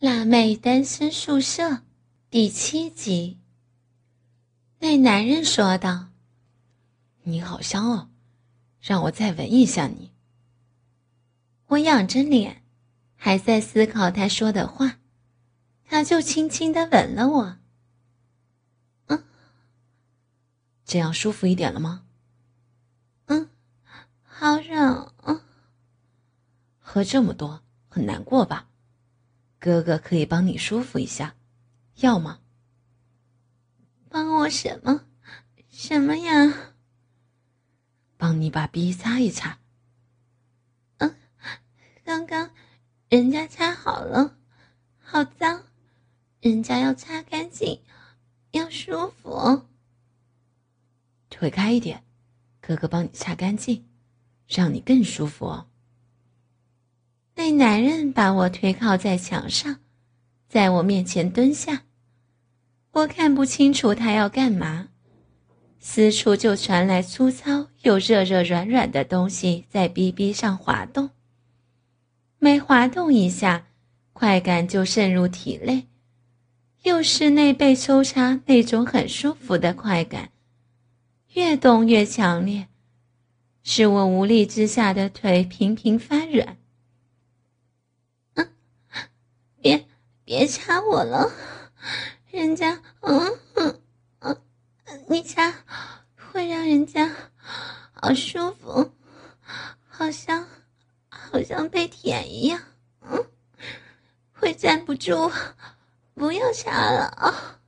[0.00, 1.82] 辣妹单身宿舍
[2.30, 3.38] 第七集。
[4.78, 6.08] 那男人说道
[7.24, 8.08] ：“你好香哦，
[8.80, 10.10] 让我再闻一下你。”
[11.68, 12.62] 我仰着脸，
[13.14, 14.96] 还在思考他说的话，
[15.84, 17.58] 他就轻轻的吻了我。
[19.08, 19.22] 嗯，
[20.86, 22.06] 这样舒服一点了吗？
[23.26, 23.50] 嗯，
[24.22, 25.12] 好热。
[25.24, 25.42] 嗯，
[26.78, 28.69] 喝这么多很难过吧？
[29.60, 31.36] 哥哥可以帮你舒服一下，
[31.96, 32.40] 要吗？
[34.08, 35.04] 帮我什么？
[35.68, 36.72] 什么呀？
[38.16, 39.60] 帮你把逼擦一擦。
[40.96, 41.14] 嗯，
[42.02, 42.50] 刚刚
[43.08, 44.38] 人家擦好了，
[44.98, 45.64] 好脏，
[46.40, 47.82] 人家要擦干净，
[48.50, 49.66] 要舒服。
[51.28, 52.02] 腿开一点，
[52.60, 53.88] 哥哥帮你擦干净，
[54.48, 55.69] 让你更舒服哦。
[57.40, 59.78] 那男人把我推靠在墙上，
[60.46, 61.84] 在我面前蹲下。
[62.92, 64.88] 我看不清楚他要干嘛，
[65.78, 71.08] 四处就传来粗糙又热热软软的东西在逼逼上滑动。
[72.38, 73.68] 每滑动一下，
[74.12, 75.86] 快感就渗入体内，
[76.82, 80.28] 又是内被抽插那种很舒服的快感，
[81.32, 82.68] 越动越强烈，
[83.62, 86.58] 使我无力之下的腿频频发软。
[90.30, 91.28] 别别掐我了，
[92.30, 93.82] 人家嗯嗯
[94.20, 94.40] 嗯，
[95.08, 95.52] 你掐
[96.14, 97.12] 会让人家
[97.90, 98.92] 好舒服，
[99.88, 100.46] 好像
[101.08, 102.62] 好像被舔一样，
[103.00, 103.26] 嗯，
[104.32, 105.32] 会站不住，
[106.14, 107.58] 不要掐了啊！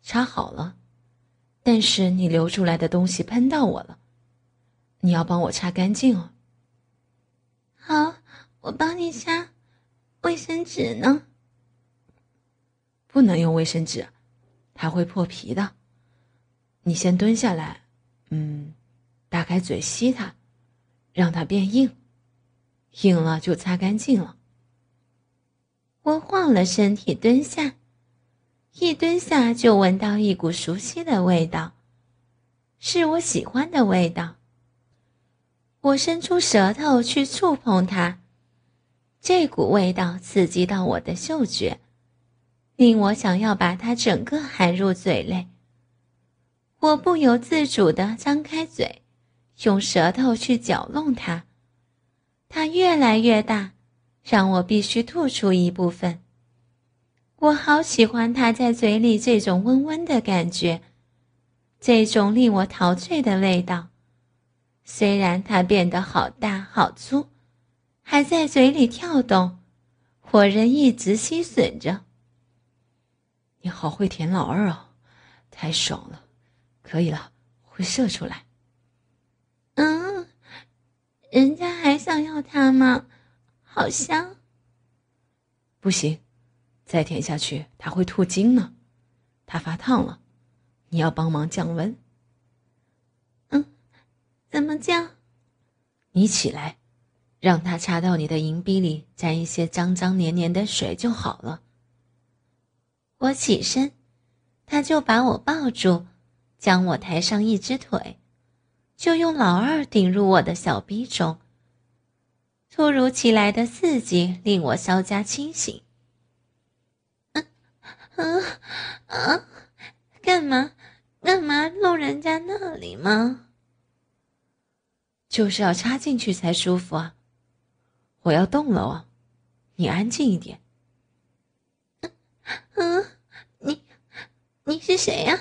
[0.00, 0.76] 插好了，
[1.62, 3.98] 但是你流出来的东西喷到我了，
[5.00, 6.30] 你要帮我擦干净哦。
[7.76, 8.14] 好，
[8.62, 9.48] 我帮你擦。
[10.22, 11.26] 卫生纸呢？
[13.12, 14.08] 不能用卫生纸，
[14.74, 15.72] 它会破皮的。
[16.82, 17.82] 你先蹲下来，
[18.30, 18.74] 嗯，
[19.28, 20.34] 打开嘴吸它，
[21.12, 21.96] 让它变硬，
[23.02, 24.36] 硬了就擦干净了。
[26.02, 27.74] 我晃了身体蹲下，
[28.74, 31.74] 一蹲下就闻到一股熟悉的味道，
[32.78, 34.36] 是我喜欢的味道。
[35.82, 38.20] 我伸出舌头去触碰它。
[39.20, 41.78] 这股味道刺激到我的嗅觉，
[42.80, 45.48] 令我想要把它整个含入嘴内。
[46.78, 49.02] 我不由自主地张开嘴，
[49.64, 51.44] 用舌头去搅弄它，
[52.48, 53.72] 它越来越大，
[54.22, 56.22] 让我必须吐出一部分。
[57.36, 60.80] 我好喜欢它在嘴里这种温温的感觉，
[61.78, 63.88] 这种令我陶醉的味道。
[64.84, 67.26] 虽然它变得好大好粗。
[68.00, 69.58] 还在嘴里跳动，
[70.30, 72.06] 我仍一直吸吮着。
[73.62, 74.88] 你好会舔老二哦，
[75.50, 76.24] 太爽了！
[76.82, 77.32] 可以了，
[77.62, 78.46] 会射出来。
[79.74, 80.26] 嗯，
[81.30, 83.06] 人家还想要他吗？
[83.62, 84.36] 好香。
[85.78, 86.20] 不行，
[86.84, 88.74] 再舔下去他会吐精呢，
[89.46, 90.20] 他发烫了，
[90.88, 91.96] 你要帮忙降温。
[93.48, 93.64] 嗯，
[94.50, 95.10] 怎么降？
[96.12, 96.78] 你起来。
[97.40, 101.62] 让他插到你的银币里，沾一些脏脏黏黏的水就好了。
[103.20, 103.92] 我起身，
[104.64, 106.06] 他就把我抱住，
[106.58, 108.18] 将我抬上一只腿，
[108.96, 111.38] 就用老二顶入我的小逼中。
[112.70, 115.82] 突如其来的刺激令我稍加清醒。
[117.32, 117.46] 嗯
[118.16, 118.42] 嗯
[119.06, 119.46] 啊！
[120.22, 120.72] 干嘛？
[121.20, 123.48] 干嘛弄人家那里吗？
[125.28, 127.16] 就是要插进去才舒服啊！
[128.22, 129.04] 我要动了哦，
[129.76, 130.62] 你安静一点。
[132.74, 133.04] 嗯，
[133.58, 133.82] 你
[134.64, 135.38] 你是谁呀？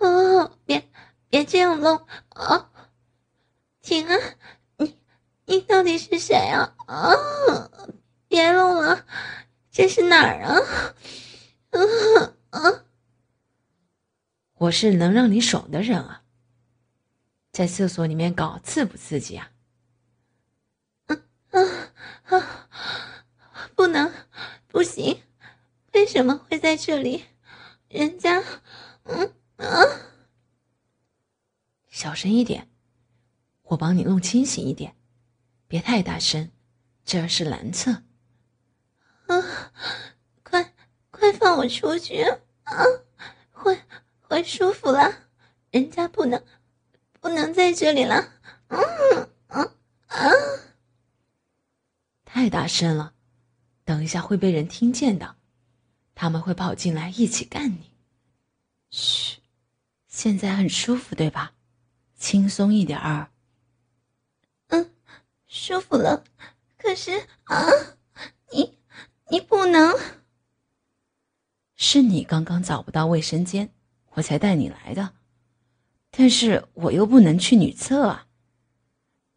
[0.00, 0.86] 哦，别
[1.30, 1.96] 别这样弄
[2.28, 2.70] 啊！
[3.80, 4.18] 停啊！
[4.76, 4.98] 你
[5.46, 6.74] 你到底是谁啊？
[6.86, 7.10] 啊！
[8.28, 9.06] 别弄了，
[9.70, 10.94] 这是哪儿啊？
[11.70, 12.84] 嗯啊！
[14.56, 16.24] 我是能让你爽的人啊，
[17.50, 19.52] 在厕所里面搞刺不刺激啊？
[21.06, 21.16] 啊
[22.24, 22.68] 啊！
[23.74, 24.12] 不能，
[24.68, 25.22] 不行！
[25.94, 27.24] 为什么会在这里？
[27.92, 28.42] 人家……
[29.04, 29.66] 嗯啊！
[31.90, 32.70] 小声一点，
[33.64, 34.96] 我帮你弄清醒一点，
[35.68, 36.50] 别太大声，
[37.04, 37.92] 这儿是男厕。
[39.26, 39.72] 啊！
[40.42, 40.74] 快
[41.10, 42.22] 快放我出去！
[42.62, 42.82] 啊！
[43.50, 43.78] 会
[44.22, 45.28] 会舒服了，
[45.70, 46.42] 人家不能
[47.20, 48.32] 不能在这里了。
[48.68, 48.78] 嗯
[49.48, 49.74] 啊
[50.06, 50.30] 啊！
[52.24, 53.12] 太大声了，
[53.84, 55.36] 等一下会被人听见的，
[56.22, 57.90] 他们会跑进来一起干你。
[58.90, 59.38] 嘘，
[60.06, 61.54] 现在很舒服对吧？
[62.16, 63.32] 轻松一点儿。
[64.68, 64.92] 嗯，
[65.48, 66.22] 舒服了。
[66.78, 67.66] 可是啊，
[68.52, 68.78] 你
[69.30, 69.98] 你不能。
[71.74, 73.72] 是你刚刚找不到卫生间，
[74.10, 75.14] 我才带你来的。
[76.12, 78.28] 但是我又不能去女厕啊。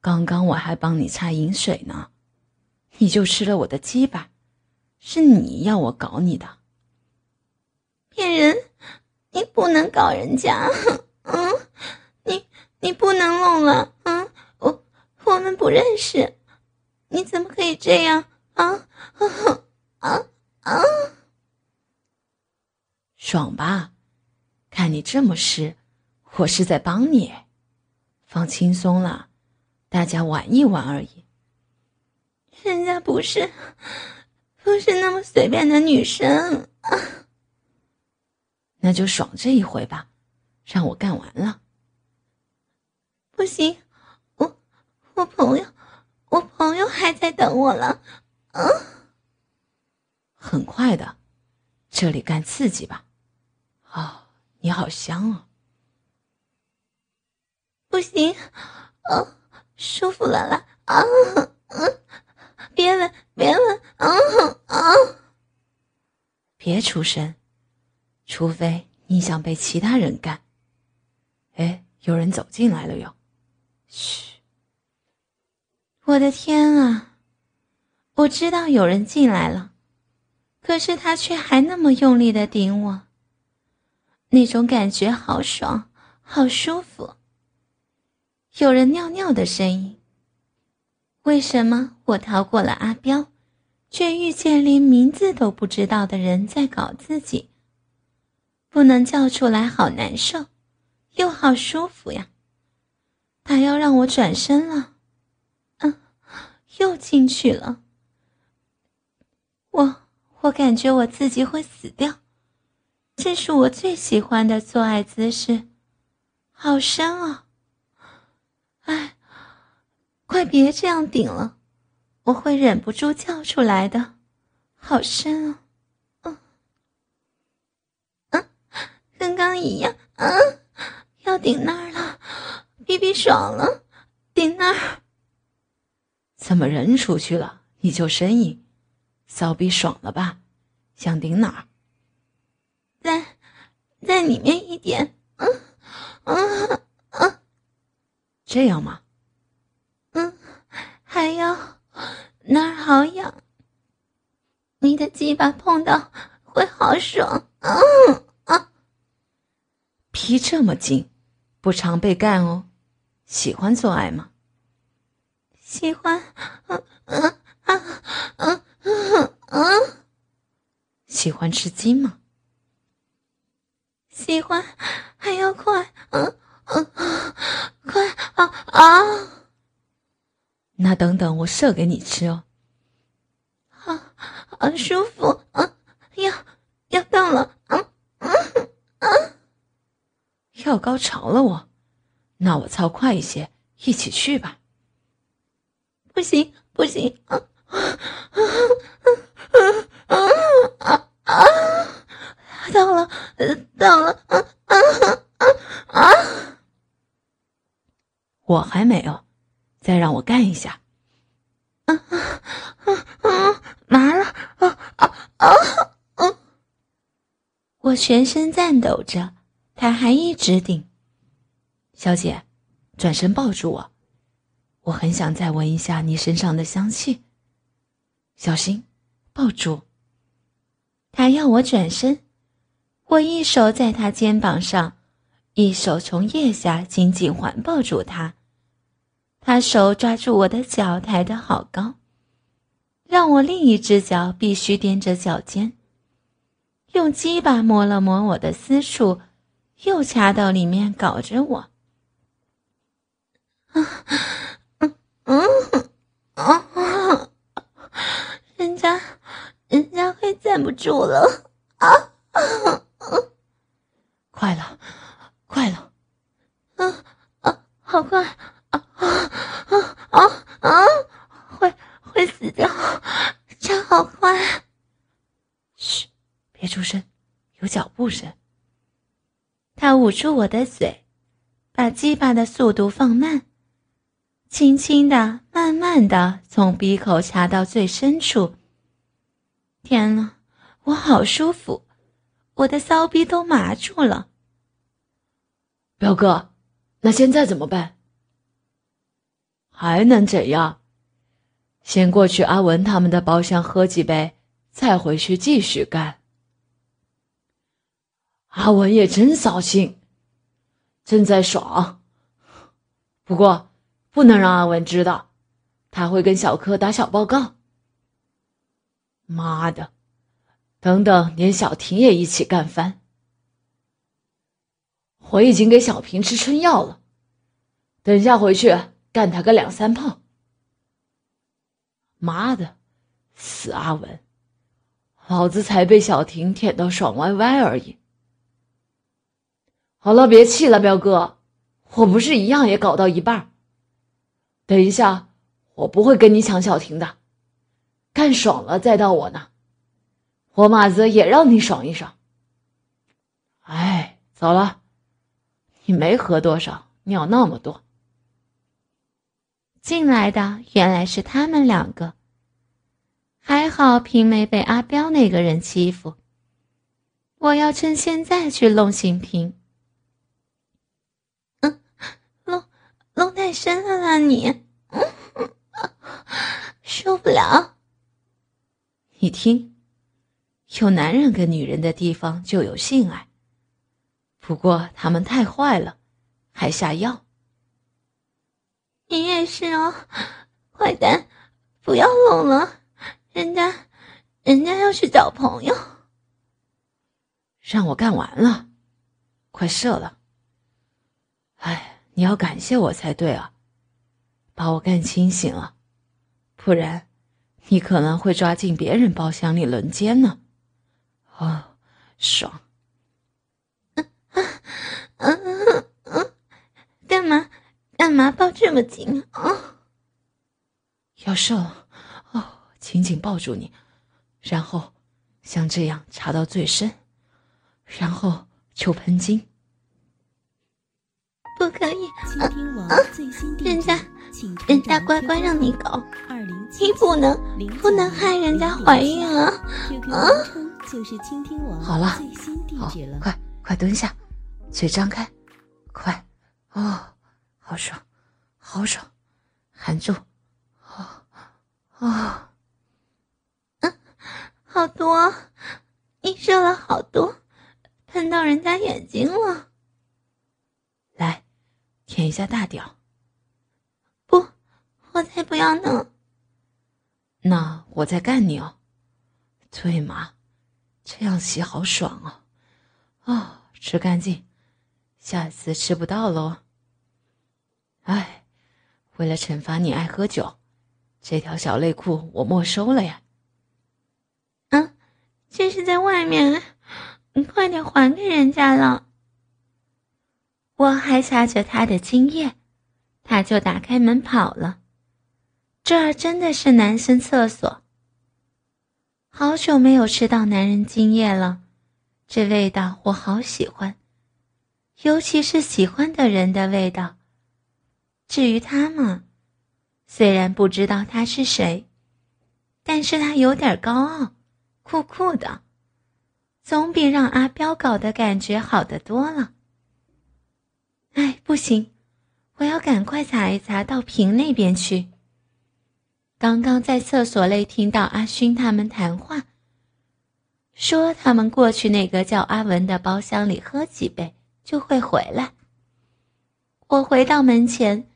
[0.02, 2.12] 刚刚我还帮你擦饮水呢，
[3.00, 4.30] 你就吃了我的鸡巴，
[5.00, 6.55] 是你要我搞你的。
[8.15, 8.56] 骗人！
[9.31, 10.69] 你不能搞人家，
[11.23, 11.59] 嗯，
[12.23, 12.45] 你
[12.79, 14.29] 你不能弄了，嗯，
[14.59, 14.83] 我
[15.25, 16.38] 我们不认识，
[17.09, 18.23] 你怎么可以这样
[18.53, 18.88] 啊
[20.00, 20.25] 啊
[20.62, 20.81] 啊！
[23.17, 23.91] 爽吧？
[24.69, 25.75] 看你这么湿。
[26.38, 27.33] 我是在帮你，
[28.25, 29.27] 放轻松了，
[29.89, 31.25] 大家玩一玩而已。
[32.63, 33.51] 人家不是，
[34.63, 36.75] 不是那么随便的女生啊。
[38.86, 40.10] 那就爽这一回吧，
[40.64, 41.60] 让我干完了。
[43.32, 43.82] 不行，
[44.36, 44.62] 我
[45.16, 45.66] 我朋友，
[46.30, 48.00] 我朋友还在等我了。
[48.52, 48.64] 嗯，
[50.36, 51.18] 很快的，
[51.90, 53.06] 这里干刺激吧。
[53.90, 54.30] 啊，
[54.60, 55.48] 你好香啊！
[57.88, 58.36] 不行，
[59.10, 59.36] 哦，
[59.76, 60.64] 舒服了啦！
[60.86, 61.02] 啊，
[61.70, 62.02] 嗯，
[62.76, 64.08] 别了，别了，啊
[64.68, 64.94] 啊！
[66.56, 67.34] 别出声，
[68.25, 70.42] 除非你想被其他人干。
[71.56, 73.16] 哎，有人走进来了哟！
[73.88, 74.42] 嘘，
[76.06, 77.18] 我的天啊！
[78.16, 79.72] 我知道有人进来了，
[80.62, 83.01] 可是他却还那么用力的顶我，
[84.30, 85.89] 那种感觉好爽，
[86.22, 87.16] 好舒服。
[88.57, 90.00] 有人尿尿的声音。
[91.24, 93.31] 为什么我逃过了阿彪，
[93.89, 97.50] 却遇见连名字都不知道的人在搞自己？
[98.75, 100.48] 不能叫出来，好难受，
[101.12, 102.27] 又好舒服呀！
[103.45, 104.95] 他要让我转身了，
[105.77, 106.01] 嗯，
[106.80, 107.81] 又进去了。
[109.72, 109.95] 我
[110.42, 112.16] 我感觉我自己会死掉，
[113.16, 115.69] 这是我最喜欢的做爱姿势，
[116.51, 117.45] 好深啊！
[118.81, 119.16] 哎，
[120.25, 121.57] 快别这样顶了，
[122.24, 124.16] 我会忍不住叫出来的。
[124.75, 125.62] 好深啊，
[126.24, 126.38] 嗯，
[129.65, 130.59] 一样，嗯，
[131.23, 132.19] 要顶那儿了，
[132.85, 133.83] 比比爽了，
[134.33, 135.01] 顶那儿。
[136.35, 138.63] 怎么人出去了你就呻吟？
[139.27, 140.38] 骚逼爽了吧？
[140.95, 141.65] 想顶哪儿？
[143.01, 143.38] 在，
[144.06, 145.47] 在里面一点，嗯，
[147.09, 147.39] 嗯。
[148.45, 149.01] 这样吗？
[150.12, 150.38] 嗯，
[151.03, 151.57] 还要
[152.41, 153.33] 那儿好痒，
[154.79, 156.12] 你的鸡巴碰到
[156.44, 157.47] 会好爽。
[157.59, 157.73] 嗯
[158.13, 158.21] 啊，
[160.15, 161.09] 皮这么紧，
[161.59, 162.69] 不常被干哦。
[163.25, 164.29] 喜欢做爱吗？
[165.59, 166.23] 喜欢。
[166.67, 167.21] 嗯嗯
[167.63, 168.01] 啊
[168.38, 169.97] 嗯嗯嗯。
[171.06, 172.17] 喜欢吃鸡吗？
[174.09, 174.63] 喜欢，
[175.17, 175.91] 还要快。
[176.12, 176.38] 嗯。
[176.67, 176.85] 嗯，
[177.85, 179.01] 快啊啊！
[180.77, 182.45] 那等等，我射给你吃哦。
[183.69, 185.75] 啊，好舒服啊！
[186.15, 186.33] 要
[186.88, 187.86] 要到了，嗯
[188.19, 188.31] 嗯
[189.00, 189.34] 嗯，
[190.65, 191.69] 跳高潮了我，
[192.38, 193.51] 那我操快一些，
[193.84, 194.57] 一起去吧。
[196.12, 197.77] 不行不行啊啊
[200.07, 200.17] 啊
[200.81, 201.45] 啊啊！
[202.74, 203.07] 到了，
[203.77, 204.75] 到了，啊啊
[205.38, 206.10] 啊啊！
[208.45, 209.24] 我还没有，
[209.79, 210.81] 再让我干一下。
[211.86, 212.41] 啊啊
[212.86, 213.62] 啊啊！
[213.86, 214.25] 麻了！
[214.57, 215.48] 啊啊啊
[216.15, 216.38] 啊！
[217.81, 219.35] 我全身颤抖着，
[219.75, 220.88] 他还一直顶。
[221.94, 222.44] 小姐，
[222.98, 223.91] 转身抱住我，
[224.82, 227.24] 我很想再闻一下你身上的香气。
[228.36, 228.84] 小心，
[229.32, 229.82] 抱住。
[231.12, 232.20] 他要我转身，
[233.05, 234.98] 我一手在他肩膀上。
[235.53, 238.34] 一手从腋下紧紧环抱住他，
[239.39, 241.96] 他手抓住我的脚抬得好高，
[243.05, 245.72] 让我另一只脚必须踮着脚尖，
[246.91, 249.22] 用鸡巴摸了摸我的私处，
[249.84, 251.70] 又掐到里面搞着我。
[253.67, 253.82] 啊，
[254.79, 255.89] 嗯嗯
[256.36, 257.29] 啊，
[258.58, 259.01] 人家，
[259.67, 261.46] 人家会站不住了
[261.77, 262.12] 啊！
[264.32, 264.79] 快了。
[265.48, 265.94] 快了，
[266.75, 267.03] 嗯
[267.39, 269.08] 啊，好快啊啊
[269.70, 269.79] 啊
[270.10, 270.86] 啊啊！
[271.58, 272.70] 会会死掉，
[273.58, 274.38] 这好快。
[276.51, 277.03] 别出声，
[277.60, 278.34] 有脚步声。
[279.75, 281.03] 他捂住我的嘴，
[281.71, 283.41] 把鸡巴的速度放慢，
[284.47, 288.53] 轻轻的、慢慢的从鼻口插到最深处。
[289.81, 290.33] 天呐，
[290.83, 291.88] 我好舒服，
[292.53, 294.27] 我的骚逼都麻住了。
[295.97, 296.50] 表哥，
[297.01, 297.95] 那现在怎么办？
[299.71, 300.81] 还能怎样？
[301.81, 304.35] 先过去阿文他们的包厢喝几杯，
[304.69, 306.19] 再回去继续干。
[308.55, 310.00] 阿文也真扫兴，
[311.03, 312.01] 正在爽。
[313.25, 313.69] 不过
[314.12, 315.29] 不能让阿文知道，
[315.91, 317.55] 他会跟小柯打小报告。
[319.25, 319.91] 妈的，
[320.79, 323.01] 等等，连小婷也一起干翻。
[325.31, 327.01] 我已经给小平吃春药了，
[328.03, 328.74] 等下回去
[329.12, 330.21] 干他个两三炮。
[332.19, 332.77] 妈的，
[333.35, 334.24] 死阿文，
[335.27, 337.97] 老子才被小婷舔到爽歪歪而已。
[340.05, 341.39] 好了，别气了，彪哥，
[341.95, 343.51] 我不是一样也搞到一半。
[344.67, 345.29] 等一下，
[345.74, 347.17] 我不会跟你抢小婷的，
[348.13, 349.47] 干爽了再到我呢。
[350.53, 352.19] 我马子也让你爽一爽。
[353.62, 354.81] 哎，走了。
[355.85, 357.81] 你没喝多少，尿那么多。
[359.81, 362.13] 进来的原来是他们两个。
[363.39, 366.13] 还好平没被阿彪那个人欺负。
[367.39, 369.55] 我要趁现在去弄醒平。
[371.62, 371.79] 嗯，
[372.45, 372.63] 弄
[373.15, 374.63] 弄太深了啦你，
[376.84, 377.75] 受不了。
[379.19, 379.75] 你听，
[380.79, 383.27] 有男人跟女人的地方就有性爱。
[384.39, 385.98] 不过他们太坏了，
[386.51, 387.25] 还下药。
[389.07, 389.93] 你也是哦，
[390.72, 391.27] 坏蛋！
[391.81, 392.79] 不要弄了，
[393.31, 393.88] 人家，
[394.43, 395.75] 人家要去找朋友。
[397.62, 398.67] 让我干完了，
[399.51, 400.19] 快射了。
[401.55, 403.53] 哎，你要感谢我才对啊，
[404.53, 405.75] 把我干清醒了，
[406.55, 407.07] 不然
[407.67, 410.39] 你可能会抓进别人包厢里轮奸呢。
[411.38, 411.77] 哦，
[412.17, 412.62] 爽。
[413.95, 414.10] 嗯
[415.17, 416.34] 嗯嗯，
[417.07, 417.50] 干嘛
[417.98, 419.75] 干嘛抱这么紧啊？
[421.25, 421.88] 要射了
[422.31, 423.72] 哦，紧紧抱住你，
[424.41, 424.93] 然后
[425.41, 426.93] 像这样插到最深，
[427.86, 429.48] 然后就喷精。
[431.57, 432.12] 不可以，
[433.63, 434.00] 人家
[434.67, 436.03] 人家乖乖让你搞，
[436.79, 437.39] 你不能
[437.81, 439.51] 不能害人家怀孕啊！
[440.12, 440.27] 啊！
[441.81, 442.07] 好了，
[442.77, 444.13] 好，快快蹲下。
[444.71, 445.25] 嘴张开，
[445.93, 446.25] 快，
[446.74, 447.00] 哦，
[447.59, 447.97] 好爽，
[448.57, 449.05] 好爽，
[449.71, 451.07] 含住，哦，
[452.00, 452.33] 哦，
[453.79, 453.93] 嗯，
[454.65, 455.33] 好多，
[456.21, 457.33] 你射了好多，
[458.07, 459.67] 喷到人家眼睛了。
[462.05, 462.97] 舔一下大屌。
[464.25, 464.47] 不，
[465.13, 466.12] 我才不要呢。
[467.41, 468.77] 那我再干你哦。
[469.71, 470.33] 对嘛，
[471.03, 472.41] 这样洗好爽哦。
[473.25, 474.45] 哦，吃干净。
[475.19, 476.57] 下次吃不到喽。
[478.03, 478.45] 哎，
[479.17, 480.57] 为了惩罚你爱喝酒，
[481.21, 483.21] 这条小内裤我没收了呀。
[484.69, 484.95] 嗯，
[485.50, 486.62] 这是在外面，
[487.33, 489.04] 你快点还给人家了。
[490.77, 492.53] 我还擦着他的精液，
[493.24, 494.79] 他就打开门跑了。
[495.84, 497.82] 这儿真的是男生厕所。
[499.29, 501.62] 好久没有吃到男人精液了，
[502.27, 503.96] 这味道我好喜欢。
[505.03, 507.17] 尤其是喜欢的人的味道。
[508.27, 509.24] 至于他嘛，
[510.08, 511.86] 虽然不知道他是谁，
[512.84, 514.32] 但是他有点高傲，
[514.84, 515.62] 酷酷的，
[516.63, 519.51] 总比让阿彪搞的感觉好得多了。
[521.15, 521.91] 哎，不行，
[522.55, 525.07] 我要赶快查一查到瓶那边去。
[526.38, 529.43] 刚刚在厕所内听到阿勋他们谈话，
[530.74, 534.34] 说他们过去那个叫阿文的包厢里喝几杯。
[534.65, 535.51] 就会回来。
[536.88, 538.07] 我回到门前，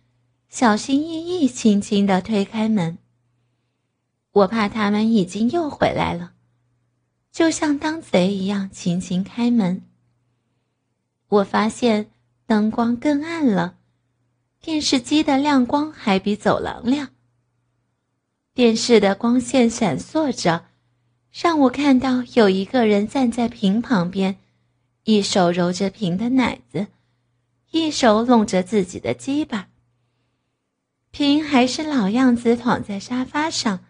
[0.50, 2.98] 小心翼翼、轻轻的推开门。
[4.32, 6.34] 我怕他们已经又回来了，
[7.32, 9.84] 就像当贼一样轻轻开门。
[11.28, 12.10] 我发现
[12.50, 13.76] 灯光更暗了，
[14.60, 17.10] 电视机的亮光还比走廊亮。
[18.56, 20.66] 电视的光线闪烁着，
[21.32, 24.38] 让我看到有一个人站在屏旁边。
[25.04, 26.88] 一手揉着屏的奶子，
[27.70, 29.68] 一手拢着自己的鸡巴。
[31.12, 33.86] 平还是老样子，躺在沙发上，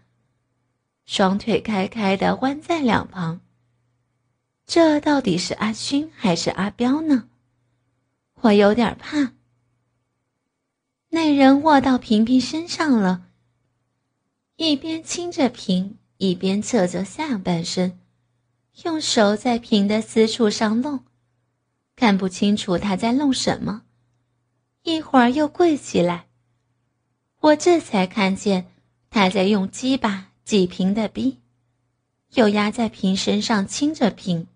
[1.06, 3.40] 双腿开开的弯在两旁，
[4.66, 7.30] 这到底是阿勋还是阿彪呢？
[8.42, 9.34] 我有点怕。
[11.10, 13.26] 那人卧到平平身上了，
[14.56, 18.00] 一边亲着平，一边侧着下半身，
[18.84, 21.04] 用手在平的私处上弄，
[21.96, 23.84] 看不清楚他在弄什么。
[24.84, 26.28] 一会儿又跪起来，
[27.42, 28.72] 我这才看见
[29.10, 31.40] 他在用鸡巴挤平的逼，
[32.36, 34.48] 又压在平身上亲着平，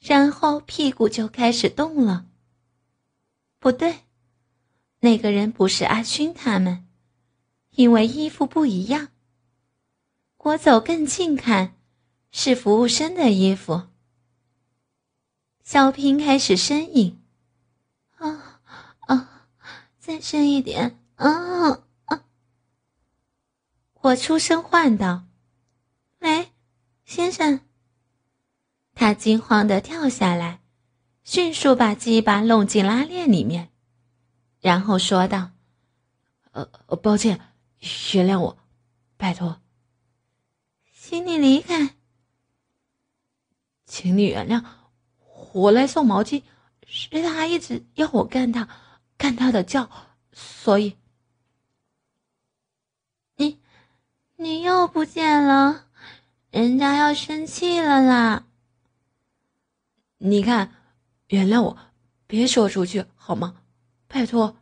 [0.00, 2.26] 然后屁股就开始动了。
[3.66, 4.04] 不对。
[5.00, 6.86] 那个人不是阿勋他们，
[7.70, 9.08] 因为衣服不一样。
[10.36, 11.74] 我走更近看，
[12.30, 13.88] 是服务生的衣服。
[15.64, 17.20] 小平开始呻吟
[18.18, 18.60] ：“啊
[19.08, 19.48] 啊，
[19.98, 21.00] 再深一点！
[21.16, 22.24] 啊啊！”
[24.02, 25.24] 我出声唤道
[26.22, 26.52] ：“喂，
[27.04, 27.58] 先生。”
[28.94, 30.60] 他惊慌的跳下来，
[31.26, 33.72] 迅速把鸡巴弄进拉链里面。
[34.60, 35.50] 然后说道
[36.52, 36.64] ：“呃，
[37.02, 37.40] 抱歉，
[38.14, 38.56] 原谅我，
[39.16, 39.60] 拜托，
[40.92, 41.96] 请你离开，
[43.84, 44.64] 请你原谅
[45.52, 46.44] 我来送毛巾，
[46.86, 48.68] 是他一直要我干他，
[49.18, 49.90] 干他的叫，
[50.32, 50.96] 所以
[53.34, 53.60] 你
[54.36, 55.86] 你又不见了，
[56.52, 58.46] 人家要生气了啦。
[60.18, 60.72] 你看，
[61.28, 61.78] 原谅我，
[62.26, 63.62] 别说出去好吗？”
[64.08, 64.56] 拜托，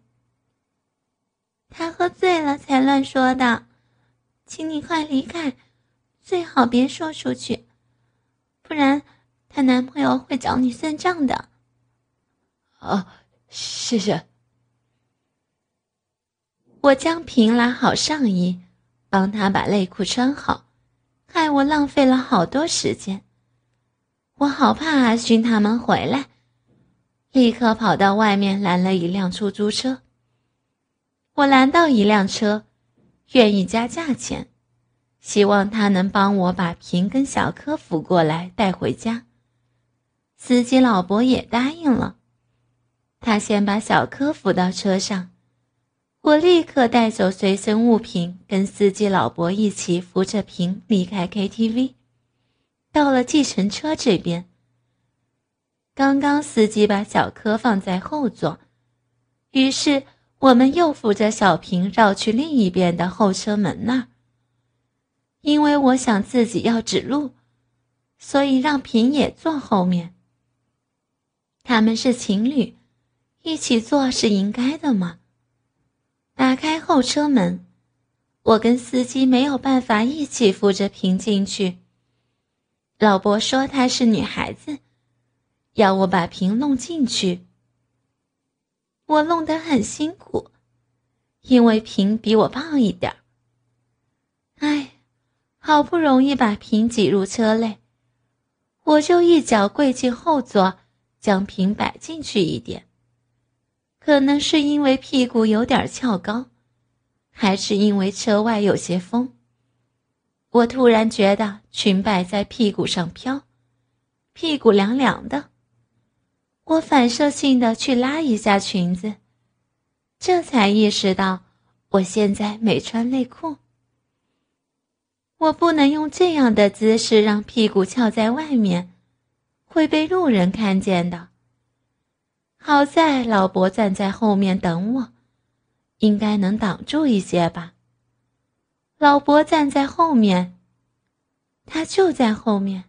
[1.68, 3.66] 他喝醉了才乱说的，
[4.46, 5.54] 请你快离开，
[6.22, 7.66] 最好别说出去，
[8.62, 9.02] 不然
[9.48, 11.50] 她男朋友会找你算账的。
[12.78, 13.06] 啊，
[13.48, 14.26] 谢谢。
[16.80, 18.60] 我将平拉好上衣，
[19.08, 20.66] 帮他把内裤穿好，
[21.26, 23.24] 害我浪费了好多时间。
[24.36, 26.30] 我好怕阿勋他们回来。
[27.34, 30.02] 立刻跑到外面拦了一辆出租车。
[31.34, 32.66] 我拦到一辆车，
[33.32, 34.46] 愿意加价钱，
[35.20, 39.26] 希望他能帮我把平跟小柯扶过来带回家。
[40.36, 42.18] 司机老伯也答应了，
[43.18, 45.30] 他先把小柯扶到车上，
[46.20, 51.94] 我立刻带走随身物品，跟司机老伯一起扶着平离开 KTV，
[52.92, 54.48] 到了计程车这边。
[55.94, 58.58] 刚刚司机把小柯放在后座，
[59.52, 60.02] 于是
[60.40, 64.08] 我们又扶着小平绕去另一边的后车门那儿。
[65.42, 67.30] 因为我想自己要指路，
[68.18, 70.14] 所以让平也坐后面。
[71.62, 72.74] 他们是情侣，
[73.42, 75.20] 一起坐是应该的嘛。
[76.34, 77.64] 打开后车门，
[78.42, 81.78] 我跟司机没有办法一起扶着平进去。
[82.98, 84.78] 老伯说她是女孩子。
[85.74, 87.46] 要我把瓶弄进去，
[89.06, 90.50] 我弄得很辛苦，
[91.42, 93.18] 因为瓶比我胖一点儿
[94.58, 94.92] 哎，
[95.58, 97.80] 好不容易把瓶挤入车内，
[98.84, 100.78] 我就一脚跪进后座，
[101.18, 102.86] 将瓶摆进去一点。
[103.98, 106.46] 可能是因为屁股有点翘高，
[107.32, 109.32] 还是因为车外有些风，
[110.50, 113.42] 我突然觉得裙摆在屁股上飘，
[114.32, 115.50] 屁股凉凉的。
[116.64, 119.14] 我反射性的去拉一下裙子，
[120.18, 121.42] 这才意识到
[121.90, 123.58] 我现在没穿内裤。
[125.36, 128.94] 我不能用这样的姿势让屁股翘在外面，
[129.66, 131.28] 会被路人看见的。
[132.56, 135.12] 好在老伯站在后面等我，
[135.98, 137.74] 应该能挡住一些吧。
[138.96, 140.58] 老伯站在后面，
[141.66, 142.84] 他就在后面。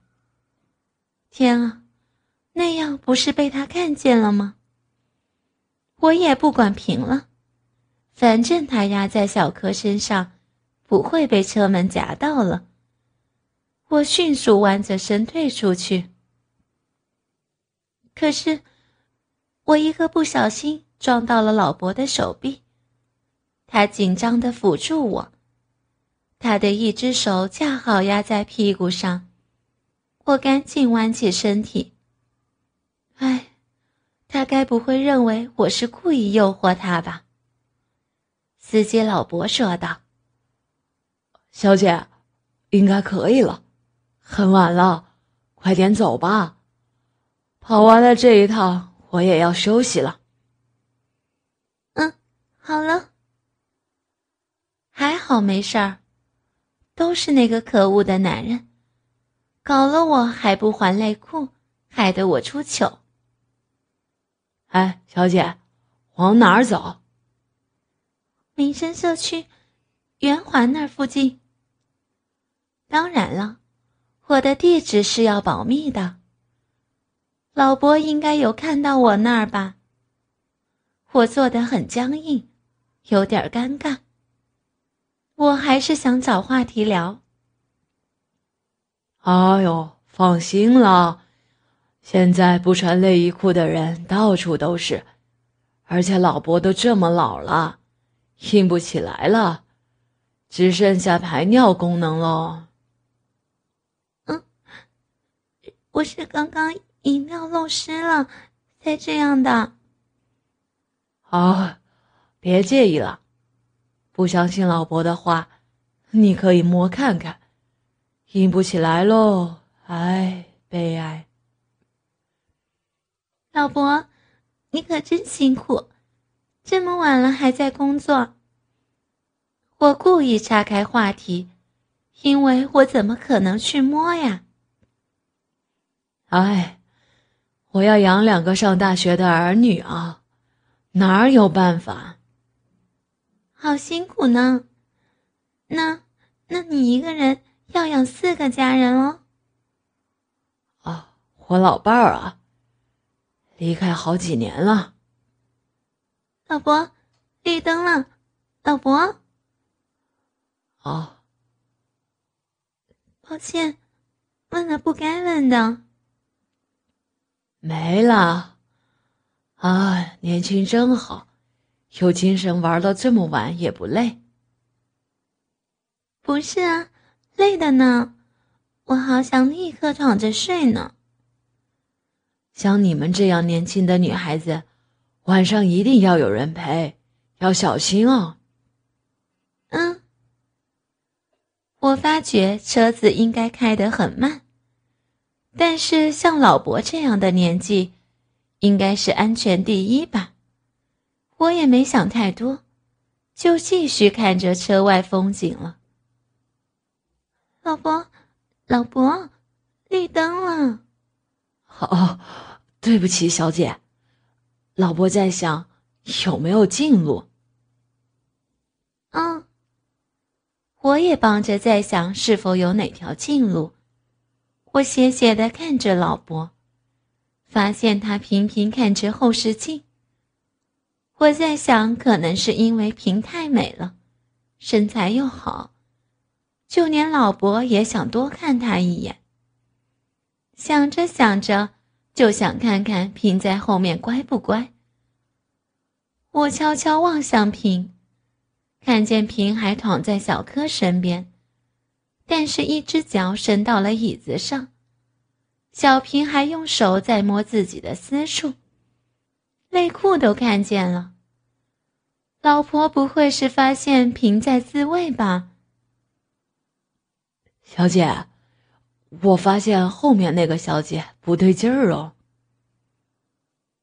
[1.29, 1.81] 天啊！
[2.57, 4.55] 那样不是被他看见了吗？
[5.97, 7.27] 我也不管平了，
[8.13, 10.31] 反正他压在小柯身上，
[10.83, 12.65] 不会被车门夹到了。
[13.89, 16.11] 我迅速弯着身退出去，
[18.13, 18.61] 可是
[19.65, 22.61] 我一个不小心撞到了老伯的手臂，
[23.67, 25.31] 他紧张的扶住我，
[26.39, 29.27] 他的一只手恰好压在屁股上，
[30.23, 31.94] 我赶紧弯起身体。
[33.15, 33.47] 哎，
[34.27, 37.23] 他该不会认为我是故意诱惑他吧？
[38.57, 40.01] 司机老伯说道
[41.51, 42.07] ：“小姐，
[42.71, 43.63] 应该可以了，
[44.19, 45.13] 很晚了，
[45.53, 46.57] 快点走吧。
[47.59, 50.19] 跑完了这一趟，我也要休息了。”
[51.93, 52.13] 嗯，
[52.57, 53.11] 好了，
[54.89, 55.99] 还好没事儿，
[56.93, 58.67] 都是那个可恶的男人，
[59.63, 61.49] 搞了我还不还内裤，
[61.87, 62.99] 害得我出糗。
[64.75, 65.55] 哎，小姐，
[66.15, 66.97] 往哪儿走？
[68.55, 69.45] 民生社区，
[70.19, 71.39] 圆环那儿附近。
[72.89, 73.59] 当然了，
[74.25, 76.17] 我的地址是要保密的。
[77.53, 79.75] 老伯应该有看到我那儿吧？
[81.13, 82.49] 我坐得很僵硬，
[83.03, 83.99] 有点尴尬。
[85.35, 87.21] 我还是想找话题聊。
[89.19, 91.21] 哎呦，放心了，
[92.05, 95.03] 现在不穿内衣裤的人到处都是，
[95.85, 97.79] 而且老伯都这么老了，
[98.51, 99.63] 硬不起来了，
[100.47, 102.67] 只剩下排尿功能喽。
[104.25, 104.43] 嗯，
[105.93, 108.27] 我是刚刚饮料漏湿了，
[108.79, 109.71] 才这样的。
[111.21, 111.77] 好，
[112.39, 113.21] 别介意了，
[114.11, 115.47] 不相信老伯的话，
[116.11, 117.39] 你可以摸看看。
[118.33, 119.55] 硬不起来喽，
[119.87, 121.24] 唉，悲哀。
[123.55, 124.07] 老伯，
[124.71, 125.87] 你可真辛苦，
[126.61, 128.33] 这么晚了还在工作。
[129.77, 131.49] 我故意岔开话题，
[132.21, 134.43] 因为我怎么可能去摸呀？
[136.25, 136.81] 哎，
[137.71, 140.21] 我要养两个上大学的儿女啊，
[140.91, 142.17] 哪儿有办法？
[143.53, 144.65] 好辛苦呢。
[145.67, 146.01] 那，
[146.49, 147.41] 那你一个人？
[147.67, 149.21] 要养四个家人哦。
[150.81, 151.13] 啊，
[151.47, 152.37] 我老伴儿啊，
[153.57, 154.93] 离开好几年了。
[156.47, 156.91] 老伯，
[157.43, 158.07] 绿灯了，
[158.63, 159.19] 老伯。
[160.81, 161.17] 哦，
[163.21, 163.77] 抱歉，
[164.49, 165.81] 问了不该问的。
[167.59, 168.57] 没了。
[169.55, 171.27] 啊，年轻真好，
[171.99, 174.21] 有精神玩到这么晚也不累。
[176.21, 176.89] 不是啊。
[177.37, 178.15] 累的呢，
[178.85, 180.94] 我好想立刻躺着睡呢。
[182.55, 184.63] 像你们这样年轻的女孩子，
[185.23, 186.95] 晚上一定要有人陪，
[187.39, 188.37] 要小心哦。
[189.71, 190.01] 嗯，
[191.79, 194.41] 我发觉车子应该开得很慢，
[195.57, 197.91] 但是像老伯这样的年纪，
[198.59, 200.31] 应该是安全第一吧。
[201.35, 202.63] 我也没想太多，
[203.35, 205.79] 就继续看着车外风景了。
[207.61, 208.07] 老伯，
[208.65, 209.29] 老伯，
[209.89, 210.84] 绿灯了。
[211.79, 212.19] 哦，
[212.79, 213.79] 对不起，小姐。
[214.75, 215.67] 老伯在想
[216.25, 217.29] 有没有近路。
[219.11, 219.45] 嗯，
[220.81, 223.73] 我也帮着在想是否有哪条近路。
[224.73, 226.51] 我斜斜的看着老伯，
[227.47, 229.83] 发现他频频看着后视镜。
[231.15, 233.95] 我在想，可能是因为平太美了，
[234.59, 235.73] 身材又好。
[236.67, 239.21] 就连老伯也想多看他一眼。
[240.55, 241.69] 想着想着，
[242.13, 244.71] 就想看看平在后面乖不乖。
[246.31, 247.93] 我悄悄望向平，
[248.81, 251.31] 看见平还躺在小柯身边，
[252.25, 254.69] 但是一只脚伸到了椅子上，
[255.71, 258.53] 小平还用手在摸自己的私处，
[259.69, 261.11] 内裤都看见了。
[262.41, 265.49] 老婆不会是发现平在自慰吧？
[267.63, 268.27] 小姐，
[269.09, 272.13] 我发现后面那个小姐不对劲儿哦。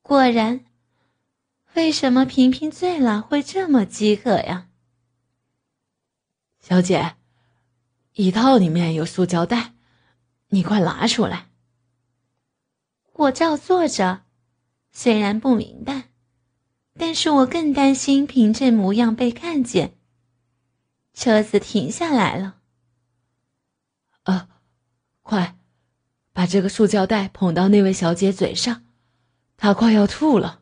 [0.02, 0.64] 果然，
[1.74, 4.68] 为什么平平醉了会这么饥渴呀？
[6.60, 7.16] 小姐，
[8.14, 9.72] 椅套里面有塑胶袋，
[10.48, 11.48] 你快拿出来。
[13.14, 14.22] 我照做着，
[14.90, 16.10] 虽然不明白，
[16.98, 19.96] 但是我更担心凭这模样被看见。
[21.14, 22.61] 车子停下来了。
[25.22, 25.56] 快，
[26.32, 28.82] 把这个塑胶袋捧到那位小姐嘴上，
[29.56, 30.61] 她快要吐了。